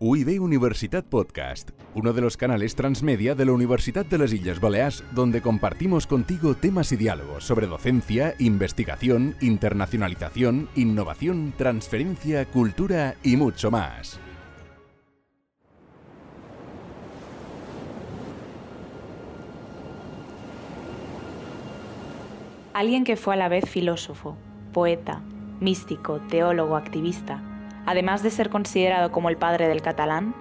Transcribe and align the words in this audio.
UIB 0.00 0.42
Universitat 0.42 1.04
Podcast, 1.04 1.70
uno 1.94 2.12
de 2.12 2.20
los 2.20 2.36
canales 2.36 2.74
transmedia 2.74 3.36
de 3.36 3.44
la 3.44 3.52
Universidad 3.52 4.04
de 4.04 4.18
las 4.18 4.32
Islas 4.32 4.58
Baleares, 4.58 5.04
donde 5.12 5.40
compartimos 5.40 6.08
contigo 6.08 6.56
temas 6.56 6.90
y 6.90 6.96
diálogos 6.96 7.44
sobre 7.44 7.68
docencia, 7.68 8.34
investigación, 8.40 9.36
internacionalización, 9.40 10.68
innovación, 10.74 11.54
transferencia, 11.56 12.44
cultura 12.46 13.14
y 13.22 13.36
mucho 13.36 13.70
más. 13.70 14.18
Alguien 22.72 23.04
que 23.04 23.14
fue 23.14 23.34
a 23.34 23.36
la 23.36 23.48
vez 23.48 23.70
filósofo, 23.70 24.36
poeta, 24.72 25.22
místico, 25.60 26.18
teólogo, 26.28 26.74
activista, 26.74 27.53
además 27.86 28.22
de 28.22 28.30
ser 28.30 28.50
considerado 28.50 29.12
como 29.12 29.28
el 29.28 29.36
padre 29.36 29.68
del 29.68 29.82
catalán, 29.82 30.34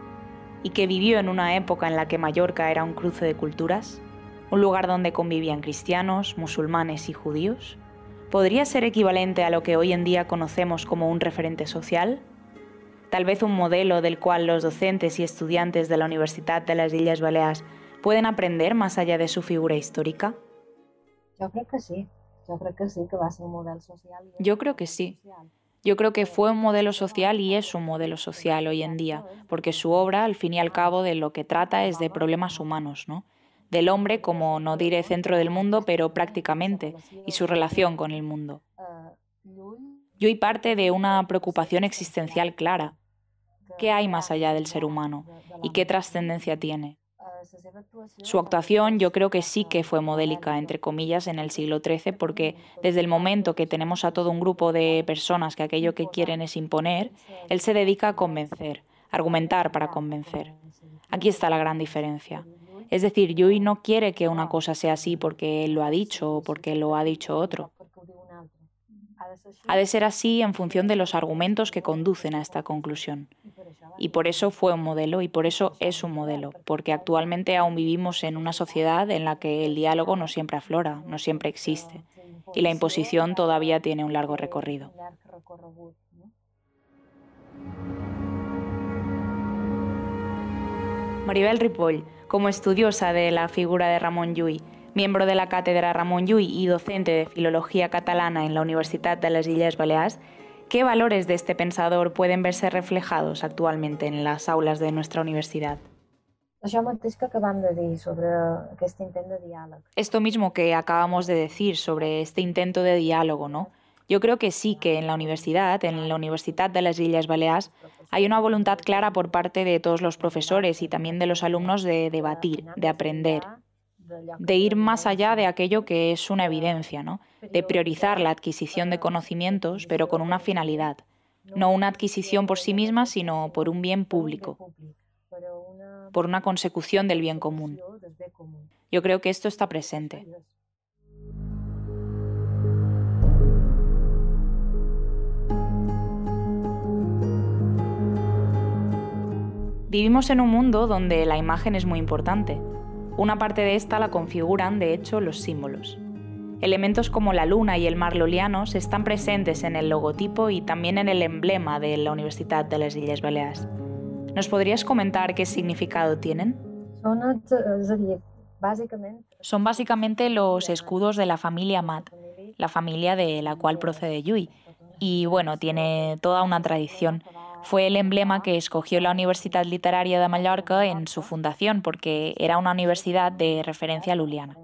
y 0.63 0.69
que 0.69 0.87
vivió 0.87 1.19
en 1.19 1.29
una 1.29 1.55
época 1.55 1.87
en 1.87 1.95
la 1.95 2.07
que 2.07 2.17
Mallorca 2.17 2.71
era 2.71 2.83
un 2.83 2.93
cruce 2.93 3.25
de 3.25 3.35
culturas, 3.35 4.01
un 4.49 4.61
lugar 4.61 4.87
donde 4.87 5.13
convivían 5.13 5.61
cristianos, 5.61 6.37
musulmanes 6.37 7.09
y 7.09 7.13
judíos, 7.13 7.77
¿podría 8.31 8.65
ser 8.65 8.83
equivalente 8.83 9.43
a 9.43 9.49
lo 9.49 9.63
que 9.63 9.77
hoy 9.77 9.93
en 9.93 10.03
día 10.03 10.27
conocemos 10.27 10.85
como 10.85 11.09
un 11.09 11.19
referente 11.19 11.65
social? 11.67 12.21
Tal 13.09 13.25
vez 13.25 13.43
un 13.43 13.51
modelo 13.51 14.01
del 14.01 14.19
cual 14.19 14.47
los 14.47 14.63
docentes 14.63 15.19
y 15.19 15.23
estudiantes 15.23 15.89
de 15.89 15.97
la 15.97 16.05
Universidad 16.05 16.61
de 16.61 16.75
las 16.75 16.93
Islas 16.93 17.21
Baleares 17.21 17.63
pueden 18.01 18.25
aprender 18.25 18.73
más 18.75 18.97
allá 18.97 19.17
de 19.17 19.27
su 19.27 19.41
figura 19.41 19.75
histórica? 19.75 20.35
Yo 21.39 21.49
creo 21.49 21.67
que 21.67 21.79
sí. 21.79 22.07
Yo 22.47 22.57
creo 22.57 22.75
que 22.75 22.89
sí, 22.89 23.07
que 23.09 23.15
va 23.15 23.27
a 23.27 23.31
ser 23.31 23.45
un 23.45 23.53
modelo 23.53 23.79
social. 23.79 24.23
Yo 24.39 24.57
creo 24.57 24.75
que 24.75 24.87
sí. 24.87 25.19
Yo 25.83 25.97
creo 25.97 26.13
que 26.13 26.25
fue 26.25 26.51
un 26.51 26.57
modelo 26.57 26.93
social 26.93 27.41
y 27.41 27.55
es 27.55 27.75
un 27.75 27.83
modelo 27.83 28.15
social 28.15 28.67
hoy 28.67 28.83
en 28.83 28.95
día, 28.95 29.25
porque 29.49 29.73
su 29.73 29.91
obra, 29.91 30.23
al 30.23 30.35
fin 30.35 30.53
y 30.53 30.59
al 30.59 30.71
cabo, 30.71 31.03
de 31.03 31.15
lo 31.15 31.33
que 31.33 31.43
trata 31.43 31.85
es 31.85 31.99
de 31.99 32.09
problemas 32.09 32.59
humanos, 32.59 33.05
¿no? 33.07 33.25
Del 33.69 33.89
hombre 33.89 34.21
como, 34.21 34.59
no 34.61 34.77
diré 34.77 35.03
centro 35.03 35.35
del 35.35 35.49
mundo, 35.49 35.81
pero 35.81 36.13
prácticamente, 36.13 36.95
y 37.25 37.33
su 37.33 37.47
relación 37.47 37.97
con 37.97 38.11
el 38.11 38.23
mundo. 38.23 38.61
Yo 39.43 40.29
y 40.29 40.35
parte 40.35 40.77
de 40.77 40.91
una 40.91 41.27
preocupación 41.27 41.83
existencial 41.83 42.55
clara. 42.55 42.95
¿Qué 43.77 43.91
hay 43.91 44.07
más 44.07 44.31
allá 44.31 44.53
del 44.53 44.67
ser 44.67 44.85
humano? 44.85 45.25
¿Y 45.63 45.71
qué 45.71 45.85
trascendencia 45.85 46.57
tiene? 46.57 46.97
Su 48.21 48.39
actuación 48.39 48.99
yo 48.99 49.11
creo 49.11 49.29
que 49.29 49.41
sí 49.41 49.65
que 49.65 49.83
fue 49.83 50.01
modélica, 50.01 50.57
entre 50.57 50.79
comillas, 50.79 51.27
en 51.27 51.39
el 51.39 51.51
siglo 51.51 51.79
XIII, 51.79 52.13
porque 52.13 52.55
desde 52.81 52.99
el 52.99 53.07
momento 53.07 53.55
que 53.55 53.67
tenemos 53.67 54.05
a 54.05 54.11
todo 54.11 54.29
un 54.29 54.39
grupo 54.39 54.73
de 54.73 55.03
personas 55.05 55.55
que 55.55 55.63
aquello 55.63 55.95
que 55.95 56.07
quieren 56.07 56.41
es 56.41 56.55
imponer, 56.55 57.11
él 57.49 57.59
se 57.59 57.73
dedica 57.73 58.09
a 58.09 58.15
convencer, 58.15 58.83
argumentar 59.11 59.71
para 59.71 59.89
convencer. 59.89 60.53
Aquí 61.09 61.29
está 61.29 61.49
la 61.49 61.57
gran 61.57 61.77
diferencia. 61.77 62.45
Es 62.89 63.01
decir, 63.01 63.33
Yui 63.33 63.59
no 63.59 63.81
quiere 63.81 64.13
que 64.13 64.27
una 64.27 64.49
cosa 64.49 64.75
sea 64.75 64.93
así 64.93 65.17
porque 65.17 65.65
él 65.65 65.73
lo 65.73 65.83
ha 65.83 65.89
dicho 65.89 66.35
o 66.35 66.41
porque 66.43 66.75
lo 66.75 66.95
ha 66.95 67.03
dicho 67.03 67.37
otro. 67.37 67.71
Ha 69.67 69.77
de 69.77 69.85
ser 69.85 70.03
así 70.03 70.41
en 70.41 70.53
función 70.53 70.87
de 70.87 70.95
los 70.95 71.15
argumentos 71.15 71.71
que 71.71 71.81
conducen 71.81 72.35
a 72.35 72.41
esta 72.41 72.63
conclusión. 72.63 73.29
Y 73.97 74.09
por 74.09 74.27
eso 74.27 74.51
fue 74.51 74.73
un 74.73 74.81
modelo 74.81 75.21
y 75.21 75.27
por 75.27 75.45
eso 75.45 75.73
es 75.79 76.03
un 76.03 76.11
modelo, 76.11 76.51
porque 76.65 76.93
actualmente 76.93 77.57
aún 77.57 77.75
vivimos 77.75 78.23
en 78.23 78.37
una 78.37 78.53
sociedad 78.53 79.09
en 79.11 79.25
la 79.25 79.37
que 79.37 79.65
el 79.65 79.75
diálogo 79.75 80.15
no 80.15 80.27
siempre 80.27 80.57
aflora, 80.57 81.01
no 81.05 81.17
siempre 81.19 81.49
existe, 81.49 82.01
y 82.53 82.61
la 82.61 82.69
imposición 82.69 83.35
todavía 83.35 83.79
tiene 83.79 84.03
un 84.03 84.13
largo 84.13 84.35
recorrido. 84.35 84.91
Maribel 91.25 91.59
Ripoll, 91.59 92.03
como 92.27 92.49
estudiosa 92.49 93.13
de 93.13 93.31
la 93.31 93.47
figura 93.47 93.87
de 93.87 93.97
Ramón 93.97 94.35
Llull, 94.35 94.61
miembro 94.93 95.25
de 95.25 95.35
la 95.35 95.47
cátedra 95.47 95.93
Ramón 95.93 96.27
Llull 96.27 96.43
y 96.43 96.65
docente 96.67 97.11
de 97.11 97.25
Filología 97.25 97.89
Catalana 97.89 98.45
en 98.45 98.53
la 98.53 98.61
Universidad 98.61 99.17
de 99.17 99.29
las 99.29 99.47
Islas 99.47 99.77
Baleares, 99.77 100.19
¿qué 100.69 100.83
valores 100.83 101.27
de 101.27 101.33
este 101.33 101.55
pensador 101.55 102.13
pueden 102.13 102.43
verse 102.43 102.69
reflejados 102.69 103.43
actualmente 103.43 104.07
en 104.07 104.23
las 104.23 104.49
aulas 104.49 104.79
de 104.79 104.91
nuestra 104.91 105.21
universidad? 105.21 105.77
Esto 109.95 110.21
mismo 110.21 110.53
que 110.53 110.73
acabamos 110.73 111.27
de 111.27 111.35
decir 111.35 111.75
sobre 111.75 112.21
este 112.21 112.41
intento 112.41 112.83
de 112.83 112.95
diálogo, 112.95 113.49
¿no? 113.49 113.69
Yo 114.07 114.19
creo 114.19 114.37
que 114.37 114.51
sí 114.51 114.75
que 114.75 114.97
en 114.97 115.07
la 115.07 115.15
universidad, 115.15 115.83
en 115.83 116.07
la 116.07 116.15
Universidad 116.15 116.69
de 116.69 116.81
las 116.81 116.99
Islas 116.99 117.27
Baleares, 117.27 117.71
hay 118.11 118.25
una 118.25 118.39
voluntad 118.39 118.77
clara 118.77 119.11
por 119.11 119.31
parte 119.31 119.65
de 119.65 119.79
todos 119.79 120.01
los 120.01 120.17
profesores 120.17 120.81
y 120.81 120.87
también 120.87 121.19
de 121.19 121.25
los 121.25 121.43
alumnos 121.43 121.83
de 121.83 122.09
debatir, 122.11 122.65
de 122.75 122.87
aprender, 122.87 123.43
de 124.39 124.55
ir 124.55 124.75
más 124.75 125.05
allá 125.05 125.35
de 125.35 125.45
aquello 125.45 125.85
que 125.85 126.11
es 126.11 126.29
una 126.29 126.45
evidencia, 126.45 127.03
¿no? 127.03 127.19
de 127.41 127.63
priorizar 127.63 128.19
la 128.19 128.29
adquisición 128.29 128.89
de 128.89 128.99
conocimientos, 128.99 129.85
pero 129.87 130.07
con 130.07 130.21
una 130.21 130.39
finalidad, 130.39 130.97
no 131.55 131.71
una 131.71 131.87
adquisición 131.87 132.47
por 132.47 132.59
sí 132.59 132.73
misma, 132.73 133.05
sino 133.05 133.51
por 133.53 133.69
un 133.69 133.81
bien 133.81 134.05
público, 134.05 134.73
por 136.11 136.25
una 136.25 136.41
consecución 136.41 137.07
del 137.07 137.21
bien 137.21 137.39
común. 137.39 137.79
Yo 138.91 139.01
creo 139.01 139.21
que 139.21 139.29
esto 139.29 139.47
está 139.47 139.67
presente. 139.67 140.25
Vivimos 149.89 150.31
en 150.31 150.41
un 150.41 150.49
mundo 150.49 150.87
donde 150.87 151.23
la 151.27 151.37
imagen 151.37 151.75
es 151.75 151.85
muy 151.85 151.99
importante. 151.99 152.59
Una 153.15 153.37
parte 153.37 153.61
de 153.61 153.75
esta 153.75 153.99
la 153.99 154.09
configuran, 154.09 154.79
de 154.79 154.93
hecho, 154.93 155.21
los 155.21 155.39
símbolos. 155.39 155.99
Elementos 156.61 157.11
como 157.11 157.31
la 157.31 157.45
luna 157.45 157.77
y 157.77 157.85
el 157.85 157.95
mar 157.95 158.15
lolianos 158.15 158.73
están 158.73 159.03
presentes 159.03 159.63
en 159.63 159.75
el 159.75 159.89
logotipo 159.89 160.49
y 160.49 160.61
también 160.61 160.97
en 160.97 161.09
el 161.09 161.21
emblema 161.21 161.79
de 161.79 161.95
la 161.97 162.11
Universidad 162.11 162.65
de 162.65 162.77
las 162.79 162.95
Islas 162.95 163.21
Baleares. 163.21 163.67
¿Nos 164.33 164.47
podrías 164.47 164.83
comentar 164.83 165.35
qué 165.35 165.45
significado 165.45 166.17
tienen? 166.17 166.55
Son 169.41 169.63
básicamente 169.63 170.29
los 170.29 170.69
escudos 170.69 171.15
de 171.15 171.27
la 171.27 171.37
familia 171.37 171.83
Mat, 171.83 172.09
la 172.57 172.67
familia 172.67 173.15
de 173.15 173.43
la 173.43 173.55
cual 173.55 173.77
procede 173.77 174.23
Yui. 174.23 174.49
Y 174.99 175.27
bueno, 175.27 175.59
tiene 175.59 176.17
toda 176.21 176.41
una 176.41 176.61
tradición 176.61 177.23
fue 177.63 177.87
el 177.87 177.95
emblema 177.95 178.43
que 178.43 178.57
escogió 178.57 178.99
la 178.99 179.11
Universidad 179.11 179.65
Literaria 179.65 180.19
de 180.19 180.27
Mallorca 180.27 180.85
en 180.85 181.07
su 181.07 181.21
fundación 181.21 181.81
porque 181.81 182.35
era 182.37 182.57
una 182.57 182.71
universidad 182.71 183.31
de 183.31 183.63
referencia 183.65 184.15
luliana. 184.15 184.57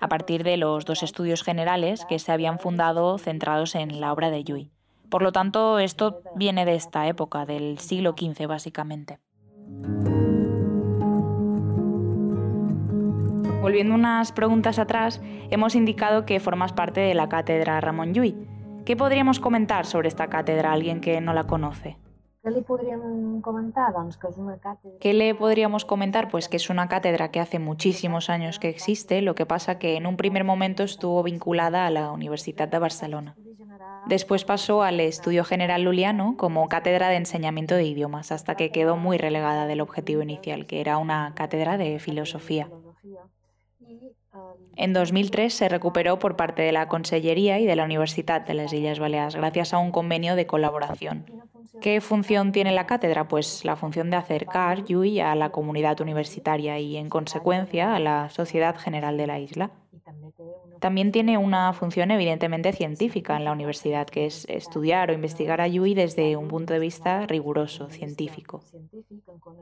A 0.00 0.08
partir 0.08 0.42
de 0.42 0.56
los 0.56 0.84
dos 0.84 1.02
estudios 1.02 1.42
generales 1.42 2.04
que 2.06 2.18
se 2.18 2.32
habían 2.32 2.58
fundado 2.58 3.18
centrados 3.18 3.74
en 3.74 4.00
la 4.00 4.12
obra 4.12 4.30
de 4.30 4.42
Llull. 4.42 4.70
Por 5.10 5.22
lo 5.22 5.32
tanto, 5.32 5.78
esto 5.78 6.22
viene 6.36 6.64
de 6.64 6.74
esta 6.74 7.06
época, 7.06 7.44
del 7.44 7.78
siglo 7.78 8.14
XV 8.16 8.46
básicamente. 8.46 9.18
Volviendo 13.60 13.94
unas 13.94 14.32
preguntas 14.32 14.78
atrás, 14.78 15.20
hemos 15.50 15.74
indicado 15.74 16.24
que 16.24 16.40
formas 16.40 16.72
parte 16.72 17.00
de 17.00 17.14
la 17.14 17.28
cátedra 17.28 17.80
Ramón 17.80 18.14
Llull 18.14 18.49
¿Qué 18.90 18.96
podríamos 18.96 19.38
comentar 19.38 19.86
sobre 19.86 20.08
esta 20.08 20.26
cátedra 20.26 20.70
a 20.70 20.72
alguien 20.72 21.00
que 21.00 21.20
no 21.20 21.32
la 21.32 21.46
conoce? 21.46 21.96
¿Qué 22.42 22.50
le 22.50 22.62
podríamos 22.62 23.40
comentar? 23.40 23.94
que 24.20 24.26
es 24.26 24.36
una 24.36 24.58
cátedra... 24.58 24.96
¿Qué 24.98 25.14
le 25.14 25.32
podríamos 25.36 25.84
comentar? 25.84 26.28
Pues 26.28 26.48
que 26.48 26.56
es 26.56 26.70
una 26.70 26.88
cátedra 26.88 27.30
que 27.30 27.38
hace 27.38 27.60
muchísimos 27.60 28.28
años 28.30 28.58
que 28.58 28.68
existe, 28.68 29.22
lo 29.22 29.36
que 29.36 29.46
pasa 29.46 29.78
que 29.78 29.94
en 29.94 30.08
un 30.08 30.16
primer 30.16 30.42
momento 30.42 30.82
estuvo 30.82 31.22
vinculada 31.22 31.86
a 31.86 31.90
la 31.90 32.10
Universidad 32.10 32.66
de 32.66 32.80
Barcelona. 32.80 33.36
Después 34.08 34.44
pasó 34.44 34.82
al 34.82 34.98
Estudio 34.98 35.44
General 35.44 35.80
Luliano 35.84 36.34
como 36.36 36.68
cátedra 36.68 37.10
de 37.10 37.16
enseñamiento 37.16 37.76
de 37.76 37.84
idiomas, 37.84 38.32
hasta 38.32 38.56
que 38.56 38.72
quedó 38.72 38.96
muy 38.96 39.18
relegada 39.18 39.68
del 39.68 39.82
objetivo 39.82 40.22
inicial, 40.22 40.66
que 40.66 40.80
era 40.80 40.98
una 40.98 41.32
cátedra 41.36 41.78
de 41.78 42.00
filosofía. 42.00 42.68
En 44.76 44.92
2003 44.92 45.52
se 45.52 45.68
recuperó 45.68 46.18
por 46.18 46.36
parte 46.36 46.62
de 46.62 46.72
la 46.72 46.88
Consellería 46.88 47.58
y 47.58 47.66
de 47.66 47.76
la 47.76 47.84
Universidad 47.84 48.46
de 48.46 48.54
las 48.54 48.72
Islas 48.72 48.98
Baleares 48.98 49.36
gracias 49.36 49.74
a 49.74 49.78
un 49.78 49.90
convenio 49.90 50.36
de 50.36 50.46
colaboración. 50.46 51.26
¿Qué 51.80 52.00
función 52.00 52.52
tiene 52.52 52.72
la 52.72 52.86
cátedra? 52.86 53.28
Pues 53.28 53.64
la 53.64 53.76
función 53.76 54.10
de 54.10 54.16
acercar 54.16 54.84
Yui 54.84 55.20
a 55.20 55.34
la 55.34 55.50
comunidad 55.50 56.00
universitaria 56.00 56.78
y, 56.78 56.96
en 56.96 57.08
consecuencia, 57.08 57.94
a 57.94 58.00
la 58.00 58.28
sociedad 58.30 58.76
general 58.76 59.16
de 59.16 59.26
la 59.26 59.38
isla. 59.38 59.70
también 60.80 61.12
tiene 61.12 61.36
una 61.36 61.72
función 61.74 62.10
evidentemente 62.10 62.72
científica 62.72 63.36
en 63.36 63.44
la 63.44 63.52
universidad, 63.52 64.06
que 64.06 64.26
es 64.26 64.46
estudiar 64.48 65.10
o 65.10 65.12
investigar 65.12 65.60
a 65.60 65.68
Yui 65.68 65.94
desde 65.94 66.36
un 66.36 66.48
punto 66.48 66.72
de 66.72 66.78
vista 66.78 67.26
riguroso, 67.26 67.90
científico, 67.90 68.62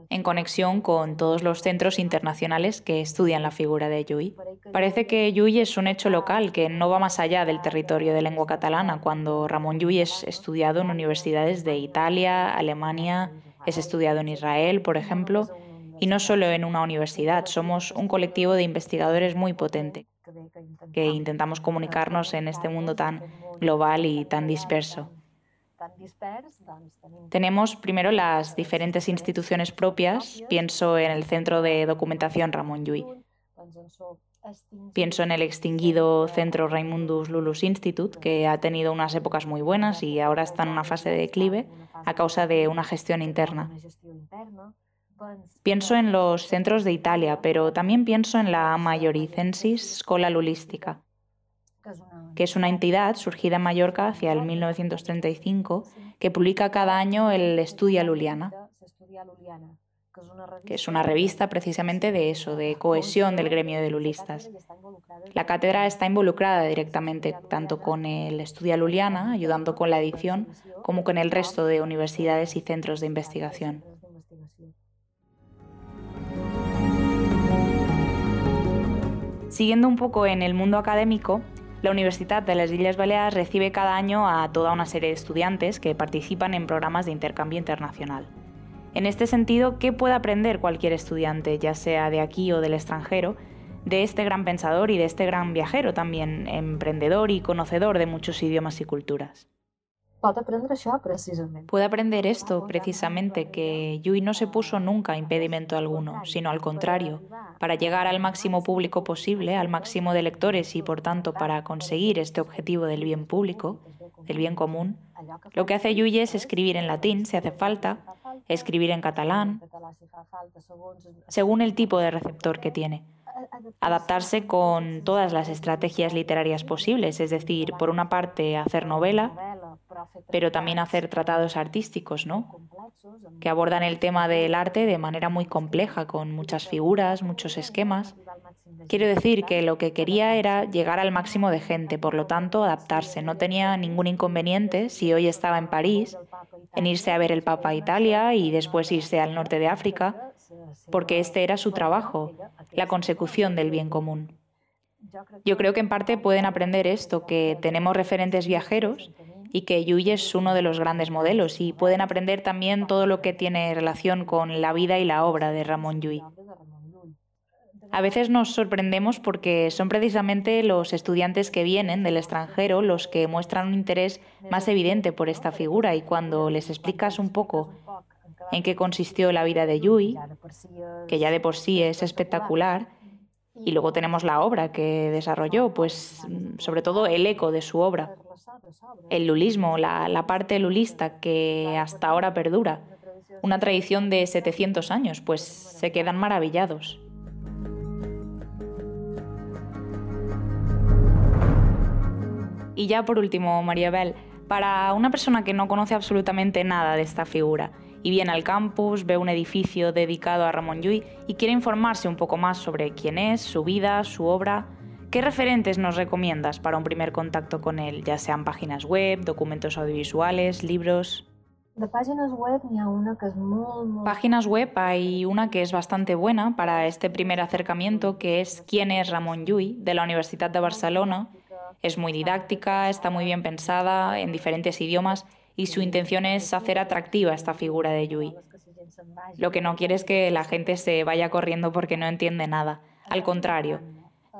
en 0.09 0.23
conexión 0.23 0.81
con 0.81 1.17
todos 1.17 1.43
los 1.43 1.61
centros 1.61 1.99
internacionales 1.99 2.81
que 2.81 3.01
estudian 3.01 3.43
la 3.43 3.51
figura 3.51 3.89
de 3.89 4.05
Yui. 4.05 4.35
Parece 4.71 5.05
que 5.07 5.31
Yui 5.31 5.59
es 5.59 5.77
un 5.77 5.87
hecho 5.87 6.09
local 6.09 6.51
que 6.51 6.69
no 6.69 6.89
va 6.89 6.99
más 6.99 7.19
allá 7.19 7.45
del 7.45 7.61
territorio 7.61 8.13
de 8.13 8.21
lengua 8.21 8.47
catalana, 8.47 9.01
cuando 9.01 9.47
Ramón 9.47 9.79
Yui 9.79 9.99
es 9.99 10.23
estudiado 10.23 10.81
en 10.81 10.89
universidades 10.89 11.63
de 11.63 11.77
Italia, 11.77 12.53
Alemania, 12.55 13.31
es 13.65 13.77
estudiado 13.77 14.19
en 14.19 14.29
Israel, 14.29 14.81
por 14.81 14.97
ejemplo, 14.97 15.47
y 15.99 16.07
no 16.07 16.19
solo 16.19 16.45
en 16.47 16.63
una 16.63 16.81
universidad, 16.81 17.45
somos 17.45 17.91
un 17.91 18.07
colectivo 18.07 18.53
de 18.53 18.63
investigadores 18.63 19.35
muy 19.35 19.53
potente 19.53 20.07
que 20.93 21.05
intentamos 21.05 21.59
comunicarnos 21.59 22.33
en 22.33 22.47
este 22.47 22.69
mundo 22.69 22.95
tan 22.95 23.23
global 23.59 24.05
y 24.05 24.25
tan 24.25 24.47
disperso. 24.47 25.09
Tenemos 27.29 27.75
primero 27.75 28.11
las 28.11 28.55
diferentes 28.55 29.07
instituciones 29.09 29.71
propias. 29.71 30.43
Pienso 30.49 30.97
en 30.97 31.11
el 31.11 31.23
Centro 31.23 31.61
de 31.61 31.85
Documentación 31.85 32.51
Ramón 32.51 32.85
Llull. 32.85 33.23
Pienso 34.93 35.23
en 35.23 35.31
el 35.31 35.41
extinguido 35.41 36.27
Centro 36.27 36.67
Raimundus 36.67 37.29
Lulus 37.29 37.63
Institute, 37.63 38.19
que 38.19 38.47
ha 38.47 38.59
tenido 38.59 38.91
unas 38.91 39.13
épocas 39.13 39.45
muy 39.45 39.61
buenas 39.61 40.01
y 40.01 40.19
ahora 40.19 40.43
está 40.43 40.63
en 40.63 40.69
una 40.69 40.83
fase 40.83 41.09
de 41.09 41.17
declive 41.17 41.67
a 41.93 42.13
causa 42.13 42.47
de 42.47 42.67
una 42.67 42.83
gestión 42.83 43.21
interna. 43.21 43.69
Pienso 45.63 45.95
en 45.95 46.11
los 46.13 46.47
centros 46.47 46.83
de 46.85 46.93
Italia, 46.93 47.41
pero 47.41 47.73
también 47.73 48.05
pienso 48.05 48.39
en 48.39 48.51
la 48.51 48.77
Majoricensis 48.77 49.97
Scola 49.97 50.29
Lulistica, 50.29 51.01
que 52.35 52.43
es 52.43 52.55
una 52.55 52.69
entidad 52.69 53.15
surgida 53.15 53.57
en 53.57 53.63
Mallorca 53.63 54.07
hacia 54.07 54.31
el 54.31 54.41
1935 54.43 55.83
que 56.19 56.31
publica 56.31 56.71
cada 56.71 56.97
año 56.97 57.31
el 57.31 57.57
Estudia 57.59 58.03
Luliana, 58.03 58.51
que 60.65 60.75
es 60.75 60.87
una 60.87 61.03
revista 61.03 61.47
precisamente 61.49 62.11
de 62.11 62.29
eso, 62.29 62.55
de 62.55 62.75
cohesión 62.75 63.35
del 63.35 63.49
gremio 63.49 63.81
de 63.81 63.89
lulistas. 63.89 64.49
La 65.33 65.45
cátedra 65.45 65.85
está 65.85 66.05
involucrada 66.05 66.63
directamente 66.63 67.35
tanto 67.49 67.79
con 67.79 68.05
el 68.05 68.39
Estudia 68.41 68.77
Luliana, 68.77 69.31
ayudando 69.31 69.75
con 69.75 69.89
la 69.89 69.99
edición, 69.99 70.47
como 70.83 71.03
con 71.03 71.17
el 71.17 71.31
resto 71.31 71.65
de 71.65 71.81
universidades 71.81 72.55
y 72.55 72.61
centros 72.61 72.99
de 72.99 73.07
investigación. 73.07 73.83
Siguiendo 79.49 79.87
un 79.87 79.95
poco 79.95 80.25
en 80.25 80.41
el 80.41 80.53
mundo 80.53 80.77
académico, 80.77 81.41
la 81.81 81.91
Universidad 81.91 82.43
de 82.43 82.55
las 82.55 82.71
Islas 82.71 82.97
Baleares 82.97 83.33
recibe 83.33 83.71
cada 83.71 83.95
año 83.95 84.27
a 84.27 84.51
toda 84.51 84.73
una 84.73 84.85
serie 84.85 85.09
de 85.09 85.15
estudiantes 85.15 85.79
que 85.79 85.95
participan 85.95 86.53
en 86.53 86.67
programas 86.67 87.05
de 87.05 87.13
intercambio 87.13 87.57
internacional. 87.57 88.27
En 88.93 89.05
este 89.05 89.27
sentido, 89.27 89.79
¿qué 89.79 89.93
puede 89.93 90.13
aprender 90.13 90.59
cualquier 90.59 90.93
estudiante, 90.93 91.57
ya 91.57 91.73
sea 91.75 92.09
de 92.09 92.19
aquí 92.19 92.51
o 92.51 92.59
del 92.59 92.73
extranjero, 92.73 93.37
de 93.85 94.03
este 94.03 94.25
gran 94.25 94.43
pensador 94.43 94.91
y 94.91 94.97
de 94.97 95.05
este 95.05 95.25
gran 95.25 95.53
viajero 95.53 95.93
también, 95.93 96.47
emprendedor 96.47 97.31
y 97.31 97.39
conocedor 97.39 97.97
de 97.97 98.07
muchos 98.07 98.43
idiomas 98.43 98.81
y 98.81 98.85
culturas? 98.85 99.47
Puede 101.67 101.85
aprender 101.85 102.25
esto 102.25 102.67
precisamente, 102.67 103.49
que 103.49 103.99
Yui 104.01 104.21
no 104.21 104.33
se 104.33 104.47
puso 104.47 104.79
nunca 104.79 105.17
impedimento 105.17 105.77
alguno, 105.77 106.25
sino 106.25 106.49
al 106.49 106.59
contrario, 106.61 107.21
para 107.59 107.75
llegar 107.75 108.07
al 108.07 108.19
máximo 108.19 108.61
público 108.61 109.03
posible, 109.03 109.55
al 109.55 109.69
máximo 109.69 110.13
de 110.13 110.23
lectores 110.23 110.75
y 110.75 110.81
por 110.81 111.01
tanto 111.01 111.33
para 111.33 111.63
conseguir 111.63 112.19
este 112.19 112.41
objetivo 112.41 112.85
del 112.85 113.03
bien 113.03 113.25
público, 113.25 113.79
del 114.25 114.37
bien 114.37 114.55
común, 114.55 114.97
lo 115.53 115.65
que 115.65 115.73
hace 115.73 115.95
Yui 115.95 116.19
es 116.19 116.35
escribir 116.35 116.77
en 116.77 116.87
latín 116.87 117.25
si 117.25 117.37
hace 117.37 117.51
falta, 117.51 117.99
escribir 118.47 118.91
en 118.91 119.01
catalán, 119.01 119.61
según 121.27 121.61
el 121.61 121.75
tipo 121.75 121.99
de 121.99 122.11
receptor 122.11 122.59
que 122.59 122.71
tiene. 122.71 123.03
Adaptarse 123.79 124.47
con 124.47 125.03
todas 125.03 125.31
las 125.33 125.49
estrategias 125.49 126.13
literarias 126.13 126.63
posibles, 126.63 127.19
es 127.19 127.29
decir, 127.29 127.71
por 127.77 127.89
una 127.89 128.09
parte 128.09 128.57
hacer 128.57 128.85
novela, 128.85 129.48
pero 130.31 130.51
también 130.51 130.79
hacer 130.79 131.07
tratados 131.07 131.57
artísticos, 131.57 132.25
¿no? 132.25 132.61
Que 133.39 133.49
abordan 133.49 133.83
el 133.83 133.99
tema 133.99 134.27
del 134.27 134.55
arte 134.55 134.85
de 134.85 134.97
manera 134.97 135.29
muy 135.29 135.45
compleja, 135.45 136.07
con 136.07 136.31
muchas 136.31 136.67
figuras, 136.67 137.23
muchos 137.23 137.57
esquemas. 137.57 138.15
Quiero 138.87 139.07
decir 139.07 139.43
que 139.45 139.61
lo 139.61 139.77
que 139.77 139.93
quería 139.93 140.35
era 140.35 140.65
llegar 140.65 140.99
al 140.99 141.11
máximo 141.11 141.49
de 141.49 141.59
gente, 141.59 141.97
por 141.97 142.13
lo 142.13 142.27
tanto, 142.27 142.63
adaptarse. 142.63 143.21
No 143.21 143.37
tenía 143.37 143.75
ningún 143.77 144.07
inconveniente 144.07 144.89
si 144.89 145.13
hoy 145.13 145.27
estaba 145.27 145.57
en 145.57 145.67
París, 145.67 146.17
en 146.75 146.87
irse 146.87 147.11
a 147.11 147.17
ver 147.17 147.31
el 147.31 147.43
Papa 147.43 147.69
a 147.69 147.75
Italia 147.75 148.33
y 148.35 148.51
después 148.51 148.91
irse 148.91 149.19
al 149.19 149.35
norte 149.35 149.59
de 149.59 149.67
África, 149.67 150.33
porque 150.91 151.19
este 151.19 151.43
era 151.43 151.57
su 151.57 151.71
trabajo, 151.71 152.33
la 152.71 152.87
consecución 152.87 153.55
del 153.55 153.71
bien 153.71 153.89
común. 153.89 154.37
Yo 155.45 155.57
creo 155.57 155.73
que 155.73 155.79
en 155.79 155.89
parte 155.89 156.17
pueden 156.17 156.45
aprender 156.45 156.85
esto, 156.85 157.25
que 157.25 157.57
tenemos 157.61 157.95
referentes 157.95 158.47
viajeros 158.47 159.11
y 159.51 159.61
que 159.61 159.83
Yuy 159.85 160.11
es 160.11 160.35
uno 160.35 160.53
de 160.53 160.61
los 160.61 160.79
grandes 160.79 161.09
modelos 161.09 161.59
y 161.59 161.73
pueden 161.73 162.01
aprender 162.01 162.41
también 162.41 162.87
todo 162.87 163.05
lo 163.07 163.21
que 163.21 163.33
tiene 163.33 163.73
relación 163.73 164.25
con 164.25 164.61
la 164.61 164.73
vida 164.73 164.99
y 164.99 165.05
la 165.05 165.25
obra 165.25 165.51
de 165.51 165.63
Ramón 165.63 166.01
Llull. 166.01 166.21
A 167.91 168.01
veces 168.01 168.29
nos 168.29 168.53
sorprendemos 168.53 169.19
porque 169.19 169.71
son 169.71 169.89
precisamente 169.89 170.61
los 170.61 170.93
estudiantes 170.93 171.49
que 171.49 171.63
vienen 171.63 172.03
del 172.03 172.17
extranjero 172.17 172.83
los 172.83 173.07
que 173.07 173.27
muestran 173.27 173.67
un 173.67 173.73
interés 173.73 174.21
más 174.51 174.67
evidente 174.67 175.11
por 175.11 175.27
esta 175.27 175.51
figura 175.51 175.95
y 175.95 176.03
cuando 176.03 176.51
les 176.51 176.69
explicas 176.69 177.17
un 177.17 177.29
poco 177.29 177.73
en 178.51 178.61
qué 178.61 178.75
consistió 178.75 179.31
la 179.31 179.43
vida 179.43 179.65
de 179.65 179.79
Yui, 179.79 180.17
que 181.07 181.17
ya 181.19 181.31
de 181.31 181.39
por 181.39 181.55
sí 181.55 181.81
es 181.81 182.03
espectacular, 182.03 182.89
y 183.65 183.71
luego 183.71 183.93
tenemos 183.93 184.23
la 184.23 184.41
obra 184.41 184.71
que 184.71 185.09
desarrolló, 185.11 185.73
pues 185.73 186.25
sobre 186.57 186.81
todo 186.81 187.07
el 187.07 187.25
eco 187.25 187.51
de 187.51 187.61
su 187.61 187.79
obra 187.79 188.15
el 189.09 189.27
lulismo, 189.27 189.77
la, 189.77 190.25
parte 190.27 190.59
lulista 190.59 191.19
que 191.19 191.77
hasta 191.79 192.07
ahora 192.07 192.33
perdura, 192.33 192.81
una 193.41 193.59
tradición 193.59 194.09
de 194.09 194.25
700 194.27 194.91
años, 194.91 195.21
pues 195.21 195.41
se 195.41 195.91
quedan 195.91 196.17
maravillados. 196.17 196.99
Y 202.75 202.87
ya 202.87 203.03
por 203.03 203.19
último, 203.19 203.61
María 203.63 203.91
Bel, 203.91 204.15
para 204.47 204.93
una 204.93 205.09
persona 205.09 205.43
que 205.43 205.53
no 205.53 205.67
conoce 205.67 205.95
absolutamente 205.95 206.63
nada 206.63 206.95
de 206.95 207.01
esta 207.01 207.25
figura 207.25 207.71
y 208.03 208.09
viene 208.11 208.31
al 208.31 208.43
campus, 208.43 209.05
ve 209.05 209.17
un 209.17 209.29
edificio 209.29 209.91
dedicado 209.91 210.45
a 210.45 210.51
Ramón 210.51 210.81
Llull 210.81 211.03
y 211.27 211.33
quiere 211.35 211.53
informarse 211.53 212.07
un 212.07 212.15
poco 212.15 212.37
más 212.37 212.57
sobre 212.57 212.91
quién 212.91 213.17
es, 213.17 213.41
su 213.41 213.63
vida, 213.63 214.03
su 214.03 214.25
obra, 214.25 214.67
¿Qué 215.11 215.21
referentes 215.21 215.79
nos 215.79 215.95
recomiendas 215.95 216.59
para 216.59 216.77
un 216.77 216.83
primer 216.83 217.11
contacto 217.11 217.61
con 217.61 217.79
él, 217.79 218.03
ya 218.03 218.19
sean 218.19 218.45
páginas 218.45 218.85
web, 218.85 219.25
documentos 219.25 219.75
audiovisuales, 219.79 220.61
libros? 220.61 221.27
De 221.73 221.87
páginas 221.87 222.31
web 222.31 222.61
hay 222.69 222.77
una 222.85 223.17
que 223.17 223.25
es 223.25 223.35
muy, 223.35 224.03
Páginas 224.05 224.45
web 224.45 224.71
hay 224.75 225.25
una 225.25 225.49
que 225.49 225.63
es 225.63 225.71
bastante 225.71 226.13
buena 226.13 226.55
para 226.55 226.85
este 226.85 227.09
primer 227.09 227.41
acercamiento, 227.41 228.19
que 228.19 228.39
es 228.39 228.63
¿Quién 228.67 228.91
es 228.91 229.09
Ramón 229.09 229.47
Llull? 229.47 229.83
de 229.83 229.95
la 229.95 230.03
Universidad 230.03 230.51
de 230.51 230.59
Barcelona. 230.59 231.29
Es 231.81 231.97
muy 231.97 232.11
didáctica, 232.11 232.89
está 232.89 233.09
muy 233.09 233.25
bien 233.25 233.41
pensada, 233.41 234.19
en 234.19 234.31
diferentes 234.31 234.79
idiomas, 234.79 235.25
y 235.59 235.65
su 235.65 235.81
intención 235.81 236.25
es 236.25 236.53
hacer 236.53 236.79
atractiva 236.79 237.33
esta 237.33 237.53
figura 237.53 237.91
de 237.91 238.07
Llull. 238.07 238.33
Lo 239.35 239.51
que 239.51 239.59
no 239.59 239.75
quiere 239.75 239.93
es 239.93 240.05
que 240.05 240.31
la 240.31 240.45
gente 240.45 240.77
se 240.77 241.03
vaya 241.03 241.29
corriendo 241.29 241.73
porque 241.73 241.97
no 241.97 242.05
entiende 242.05 242.47
nada. 242.47 242.79
Al 243.09 243.23
contrario, 243.23 243.81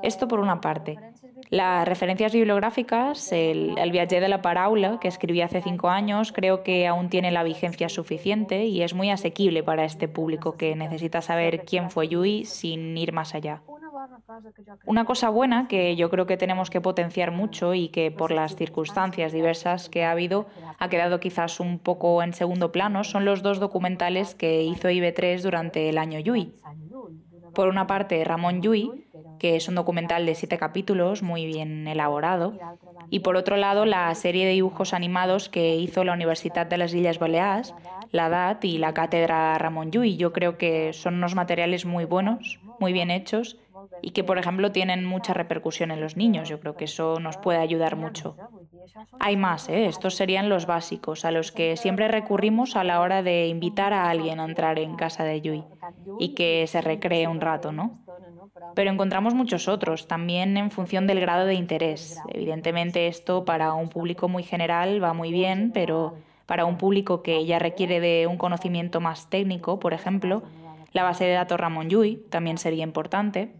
esto 0.02 0.28
por 0.28 0.40
una 0.40 0.62
parte. 0.62 0.96
Las 1.50 1.86
referencias 1.86 2.32
bibliográficas, 2.32 3.32
el, 3.32 3.76
el 3.76 3.92
viaje 3.92 4.18
de 4.18 4.28
la 4.30 4.40
Paraula, 4.40 4.98
que 4.98 5.08
escribí 5.08 5.42
hace 5.42 5.60
cinco 5.60 5.90
años, 5.90 6.32
creo 6.32 6.62
que 6.62 6.86
aún 6.86 7.10
tiene 7.10 7.30
la 7.32 7.42
vigencia 7.42 7.90
suficiente 7.90 8.64
y 8.64 8.80
es 8.80 8.94
muy 8.94 9.10
asequible 9.10 9.62
para 9.62 9.84
este 9.84 10.08
público 10.08 10.56
que 10.56 10.74
necesita 10.74 11.20
saber 11.20 11.66
quién 11.66 11.90
fue 11.90 12.08
Yui 12.08 12.46
sin 12.46 12.96
ir 12.96 13.12
más 13.12 13.34
allá. 13.34 13.60
Una 14.86 15.04
cosa 15.04 15.28
buena 15.28 15.68
que 15.68 15.96
yo 15.96 16.10
creo 16.10 16.26
que 16.26 16.36
tenemos 16.36 16.70
que 16.70 16.80
potenciar 16.80 17.30
mucho 17.30 17.74
y 17.74 17.88
que 17.88 18.10
por 18.10 18.30
las 18.30 18.56
circunstancias 18.56 19.32
diversas 19.32 19.88
que 19.88 20.04
ha 20.04 20.10
habido 20.10 20.46
ha 20.78 20.88
quedado 20.88 21.20
quizás 21.20 21.60
un 21.60 21.78
poco 21.78 22.22
en 22.22 22.32
segundo 22.32 22.72
plano 22.72 23.04
son 23.04 23.24
los 23.24 23.42
dos 23.42 23.60
documentales 23.60 24.34
que 24.34 24.62
hizo 24.62 24.88
IB3 24.88 25.42
durante 25.42 25.88
el 25.88 25.98
año 25.98 26.18
Yui. 26.18 26.54
Por 27.54 27.68
una 27.68 27.86
parte, 27.86 28.22
Ramón 28.24 28.62
Yui, 28.62 29.06
que 29.38 29.56
es 29.56 29.68
un 29.68 29.74
documental 29.74 30.26
de 30.26 30.34
siete 30.34 30.58
capítulos 30.58 31.22
muy 31.22 31.46
bien 31.46 31.88
elaborado, 31.88 32.54
y 33.08 33.20
por 33.20 33.36
otro 33.36 33.56
lado 33.56 33.86
la 33.86 34.14
serie 34.14 34.46
de 34.46 34.52
dibujos 34.52 34.94
animados 34.94 35.48
que 35.48 35.76
hizo 35.76 36.04
la 36.04 36.12
Universidad 36.12 36.66
de 36.66 36.78
las 36.78 36.94
Islas 36.94 37.18
Baleares, 37.18 37.74
la 38.12 38.28
DAT 38.28 38.64
y 38.64 38.78
la 38.78 38.94
Cátedra 38.94 39.56
Ramón 39.58 39.90
Llull. 39.90 40.16
Yo 40.16 40.32
creo 40.32 40.58
que 40.58 40.92
son 40.92 41.14
unos 41.14 41.34
materiales 41.34 41.86
muy 41.86 42.04
buenos, 42.04 42.60
muy 42.78 42.92
bien 42.92 43.10
hechos 43.10 43.56
y 44.02 44.10
que, 44.10 44.24
por 44.24 44.38
ejemplo, 44.38 44.72
tienen 44.72 45.04
mucha 45.04 45.34
repercusión 45.34 45.90
en 45.90 46.00
los 46.00 46.16
niños. 46.16 46.48
Yo 46.48 46.60
creo 46.60 46.76
que 46.76 46.84
eso 46.84 47.20
nos 47.20 47.36
puede 47.36 47.58
ayudar 47.58 47.96
mucho. 47.96 48.36
Hay 49.18 49.36
más, 49.36 49.68
¿eh? 49.68 49.86
estos 49.86 50.14
serían 50.14 50.48
los 50.48 50.66
básicos, 50.66 51.24
a 51.24 51.30
los 51.30 51.52
que 51.52 51.76
siempre 51.76 52.08
recurrimos 52.08 52.76
a 52.76 52.84
la 52.84 53.00
hora 53.00 53.22
de 53.22 53.46
invitar 53.48 53.92
a 53.92 54.10
alguien 54.10 54.40
a 54.40 54.44
entrar 54.44 54.78
en 54.78 54.96
casa 54.96 55.24
de 55.24 55.40
Yui 55.40 55.64
y 56.18 56.34
que 56.34 56.66
se 56.66 56.80
recree 56.80 57.26
un 57.28 57.40
rato, 57.40 57.72
¿no? 57.72 58.00
Pero 58.74 58.90
encontramos 58.90 59.34
muchos 59.34 59.68
otros, 59.68 60.06
también 60.06 60.56
en 60.56 60.70
función 60.70 61.06
del 61.06 61.20
grado 61.20 61.46
de 61.46 61.54
interés. 61.54 62.18
Evidentemente 62.28 63.06
esto 63.06 63.44
para 63.44 63.74
un 63.74 63.88
público 63.88 64.28
muy 64.28 64.42
general 64.42 65.02
va 65.02 65.12
muy 65.12 65.32
bien, 65.32 65.70
pero 65.72 66.14
para 66.46 66.64
un 66.64 66.78
público 66.78 67.22
que 67.22 67.44
ya 67.46 67.58
requiere 67.58 68.00
de 68.00 68.26
un 68.26 68.36
conocimiento 68.36 69.00
más 69.00 69.30
técnico, 69.30 69.78
por 69.78 69.92
ejemplo, 69.92 70.42
la 70.92 71.04
base 71.04 71.24
de 71.24 71.32
datos 71.32 71.60
Ramón 71.60 71.88
Yui 71.88 72.16
también 72.28 72.58
sería 72.58 72.84
importante. 72.84 73.52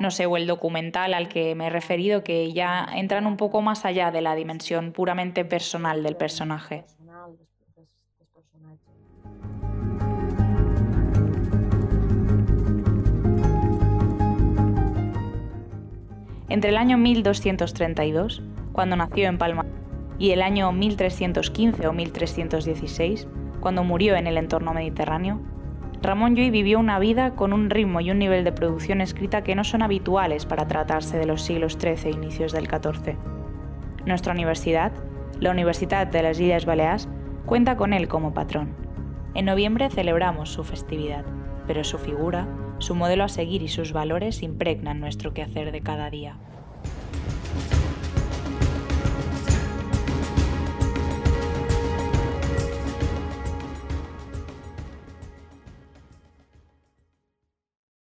No 0.00 0.10
sé, 0.10 0.24
o 0.24 0.38
el 0.38 0.46
documental 0.46 1.12
al 1.12 1.28
que 1.28 1.54
me 1.54 1.66
he 1.66 1.70
referido, 1.70 2.24
que 2.24 2.54
ya 2.54 2.88
entran 2.94 3.26
un 3.26 3.36
poco 3.36 3.60
más 3.60 3.84
allá 3.84 4.10
de 4.10 4.22
la 4.22 4.34
dimensión 4.34 4.92
puramente 4.92 5.44
personal 5.44 6.02
del 6.02 6.16
personaje. 6.16 6.86
Entre 16.48 16.70
el 16.70 16.78
año 16.78 16.96
1232, 16.96 18.42
cuando 18.72 18.96
nació 18.96 19.28
en 19.28 19.36
Palma, 19.36 19.66
y 20.18 20.30
el 20.30 20.40
año 20.40 20.72
1315 20.72 21.86
o 21.86 21.92
1316, 21.92 23.28
cuando 23.60 23.84
murió 23.84 24.16
en 24.16 24.26
el 24.26 24.38
entorno 24.38 24.72
mediterráneo, 24.72 25.42
Ramón 26.02 26.34
Llull 26.34 26.50
vivió 26.50 26.78
una 26.78 26.98
vida 26.98 27.34
con 27.34 27.52
un 27.52 27.68
ritmo 27.70 28.00
y 28.00 28.10
un 28.10 28.18
nivel 28.18 28.44
de 28.44 28.52
producción 28.52 29.00
escrita 29.00 29.42
que 29.42 29.54
no 29.54 29.64
son 29.64 29.82
habituales 29.82 30.46
para 30.46 30.66
tratarse 30.66 31.18
de 31.18 31.26
los 31.26 31.42
siglos 31.42 31.78
XIII 31.80 32.10
e 32.10 32.10
inicios 32.10 32.52
del 32.52 32.68
XIV. 32.68 33.16
Nuestra 34.06 34.32
universidad, 34.32 34.92
la 35.40 35.50
Universidad 35.50 36.06
de 36.06 36.22
las 36.22 36.40
Islas 36.40 36.64
Baleares, 36.64 37.08
cuenta 37.44 37.76
con 37.76 37.92
él 37.92 38.08
como 38.08 38.32
patrón. 38.32 38.74
En 39.34 39.44
noviembre 39.44 39.90
celebramos 39.90 40.50
su 40.50 40.64
festividad, 40.64 41.24
pero 41.66 41.84
su 41.84 41.98
figura 41.98 42.48
su 42.80 42.94
modelo 42.94 43.24
a 43.24 43.28
seguir 43.28 43.62
y 43.62 43.68
sus 43.68 43.92
valores 43.92 44.42
impregnan 44.42 45.00
nuestro 45.00 45.34
quehacer 45.34 45.70
de 45.70 45.82
cada 45.82 46.08
día. 46.08 46.36